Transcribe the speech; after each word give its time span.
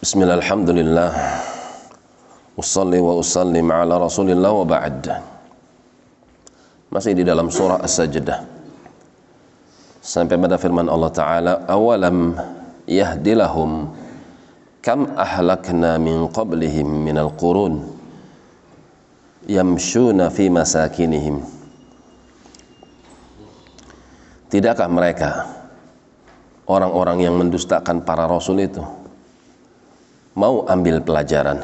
Bismillah, 0.00 0.40
alhamdulillah 0.40 1.12
Usalli 2.56 3.04
wa 3.04 3.20
usallim 3.20 3.68
ala 3.68 4.00
rasulillah 4.00 4.48
wa 4.48 4.64
ba'd. 4.64 5.04
Masih 6.88 7.12
di 7.12 7.20
dalam 7.20 7.52
surah 7.52 7.84
As-Sajdah. 7.84 8.40
Sampai 10.00 10.40
pada 10.40 10.56
firman 10.56 10.88
Allah 10.88 11.12
Ta'ala 11.12 11.52
Awalam 11.68 12.32
yahdilahum 12.88 13.92
Kam 14.80 15.04
ahlakna 15.20 16.00
min 16.00 16.32
qablihim 16.32 16.88
minal 17.04 17.36
qurun 17.36 17.84
Yamshuna 19.52 20.32
fi 20.32 20.48
masakinihim. 20.48 21.44
Tidakkah 24.48 24.88
mereka 24.88 25.44
Orang-orang 26.64 27.20
yang 27.20 27.36
mendustakan 27.36 28.00
para 28.00 28.24
rasul 28.24 28.64
itu 28.64 28.99
mau 30.40 30.64
ambil 30.64 31.04
pelajaran, 31.04 31.60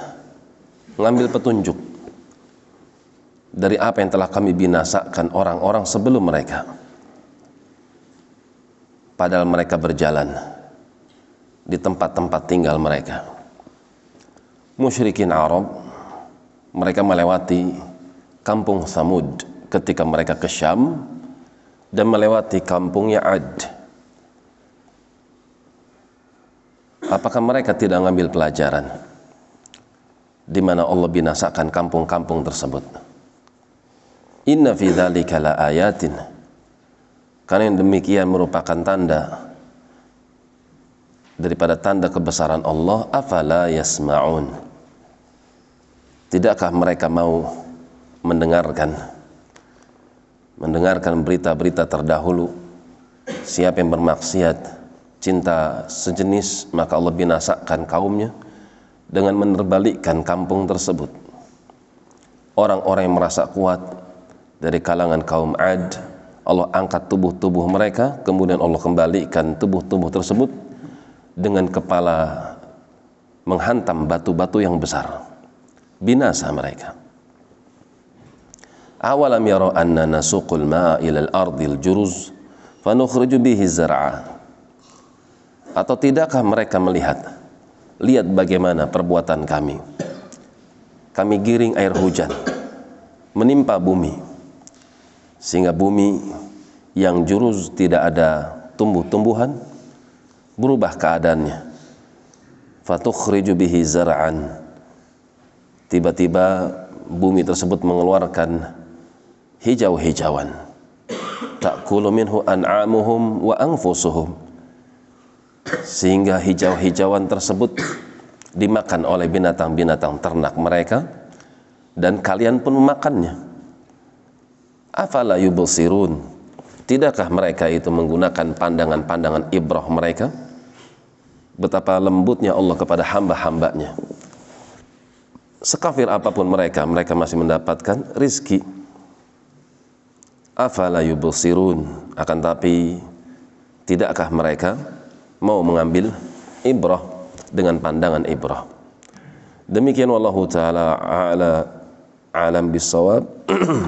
mengambil 1.00 1.32
petunjuk 1.32 1.76
dari 3.48 3.80
apa 3.80 4.04
yang 4.04 4.12
telah 4.12 4.28
kami 4.28 4.52
binasakan 4.52 5.32
orang-orang 5.32 5.88
sebelum 5.88 6.28
mereka. 6.28 6.68
Padahal 9.16 9.48
mereka 9.48 9.80
berjalan 9.80 10.36
di 11.64 11.80
tempat-tempat 11.80 12.42
tinggal 12.44 12.76
mereka. 12.76 13.24
Musyrikin 14.76 15.32
Arab, 15.32 15.72
mereka 16.76 17.00
melewati 17.00 17.72
kampung 18.44 18.84
Samud 18.84 19.40
ketika 19.72 20.04
mereka 20.04 20.36
ke 20.36 20.52
Syam 20.52 21.00
dan 21.88 22.12
melewati 22.12 22.60
kampungnya 22.60 23.24
Ad 23.24 23.75
Apakah 27.16 27.40
mereka 27.40 27.72
tidak 27.72 28.04
mengambil 28.04 28.28
pelajaran 28.28 28.92
di 30.44 30.60
mana 30.60 30.84
Allah 30.84 31.08
binasakan 31.08 31.72
kampung-kampung 31.72 32.44
tersebut? 32.44 32.84
Inna 34.52 34.76
fi 34.76 34.92
dzalika 34.92 35.40
la 35.40 35.56
ayatin. 35.56 36.12
Karena 37.48 37.72
yang 37.72 37.80
demikian 37.80 38.28
merupakan 38.28 38.76
tanda 38.84 39.48
daripada 41.40 41.80
tanda 41.80 42.12
kebesaran 42.12 42.60
Allah, 42.68 43.08
afala 43.08 43.72
yasma'un. 43.72 44.52
Tidakkah 46.28 46.68
mereka 46.74 47.08
mau 47.08 47.64
mendengarkan 48.20 48.92
mendengarkan 50.60 51.22
berita-berita 51.24 51.88
terdahulu 51.88 52.50
siapa 53.44 53.80
yang 53.80 53.92
bermaksiat 53.92 54.56
cinta 55.20 55.88
sejenis 55.88 56.70
maka 56.72 56.96
Allah 56.96 57.14
binasakan 57.14 57.88
kaumnya 57.88 58.30
dengan 59.06 59.38
menerbalikkan 59.38 60.26
kampung 60.26 60.66
tersebut. 60.66 61.08
Orang-orang 62.56 63.06
yang 63.06 63.16
merasa 63.16 63.44
kuat 63.46 63.80
dari 64.58 64.80
kalangan 64.80 65.20
kaum 65.22 65.52
Ad 65.60 66.16
Allah 66.46 66.70
angkat 66.70 67.10
tubuh-tubuh 67.10 67.66
mereka 67.66 68.22
kemudian 68.22 68.62
Allah 68.62 68.78
kembalikan 68.78 69.58
tubuh-tubuh 69.58 70.14
tersebut 70.14 70.50
dengan 71.34 71.66
kepala 71.66 72.54
menghantam 73.44 74.06
batu-batu 74.06 74.62
yang 74.62 74.78
besar. 74.78 75.26
Binasa 75.98 76.48
mereka. 76.54 76.94
Awalam 79.02 79.44
yara 79.44 79.74
anna 79.76 80.08
nasuqul 80.08 80.64
ma'a 80.64 81.02
ila 81.04 81.28
al-ardil 81.28 81.76
juruz 81.82 82.32
fanukhriju 82.80 83.36
bihi 83.42 83.66
atau 85.76 85.92
tidakkah 85.92 86.40
mereka 86.40 86.80
melihat? 86.80 87.36
Lihat 88.00 88.24
bagaimana 88.32 88.88
perbuatan 88.88 89.44
kami. 89.44 89.76
Kami 91.12 91.34
giring 91.44 91.76
air 91.76 91.92
hujan 91.92 92.32
menimpa 93.36 93.76
bumi 93.76 94.16
sehingga 95.36 95.72
bumi 95.72 96.20
yang 96.96 97.28
jurus 97.28 97.72
tidak 97.76 98.08
ada 98.12 98.56
tumbuh-tumbuhan 98.80 99.56
berubah 100.56 100.96
keadaannya. 100.96 101.72
Fatukhriju 102.84 103.56
bihi 103.56 103.80
zar'an. 103.84 104.60
Tiba-tiba 105.88 106.72
bumi 107.08 107.44
tersebut 107.44 107.80
mengeluarkan 107.80 108.76
hijau-hijauan. 109.64 110.52
Ta'kulu 111.64 112.12
minhu 112.12 112.44
an'amuhum 112.44 113.40
wa 113.40 113.56
anfusuhum 113.56 114.45
sehingga 115.82 116.38
hijau-hijauan 116.38 117.26
tersebut 117.26 117.78
dimakan 118.56 119.02
oleh 119.04 119.26
binatang-binatang 119.26 120.22
ternak 120.22 120.54
mereka. 120.56 121.04
Dan 121.96 122.20
kalian 122.20 122.60
pun 122.60 122.76
memakannya 122.76 123.46
afala 124.96 125.36
yubsirun? 125.36 126.20
Tidakkah 126.86 127.28
mereka 127.28 127.66
itu 127.66 127.92
menggunakan 127.92 128.56
pandangan-pandangan 128.56 129.50
ibrah 129.52 129.86
mereka? 129.90 130.32
Betapa 131.56 131.96
lembutnya 131.96 132.52
Allah 132.52 132.76
kepada 132.76 133.00
hamba-hambanya. 133.00 133.96
Sekafir 135.64 136.06
apa 136.06 136.28
pun 136.30 136.46
mereka 136.46 136.84
mereka 136.84 137.16
masih 137.16 137.40
mendapatkan 137.40 138.12
rizki. 138.14 138.60
Afala 140.52 141.00
yubsirun? 141.00 142.12
Akan 142.12 142.44
tapi 142.44 143.00
tidakkah 143.88 144.28
mereka 144.28 144.95
mau 145.40 145.60
mengambil 145.60 146.12
ibrah 146.64 147.02
dengan 147.52 147.78
pandangan 147.80 148.24
ibrah. 148.26 148.64
Demikian 149.66 150.10
wallahu 150.10 150.46
taala 150.46 150.96
ala 151.00 151.52
alam 152.30 152.70
bisawab. 152.70 153.26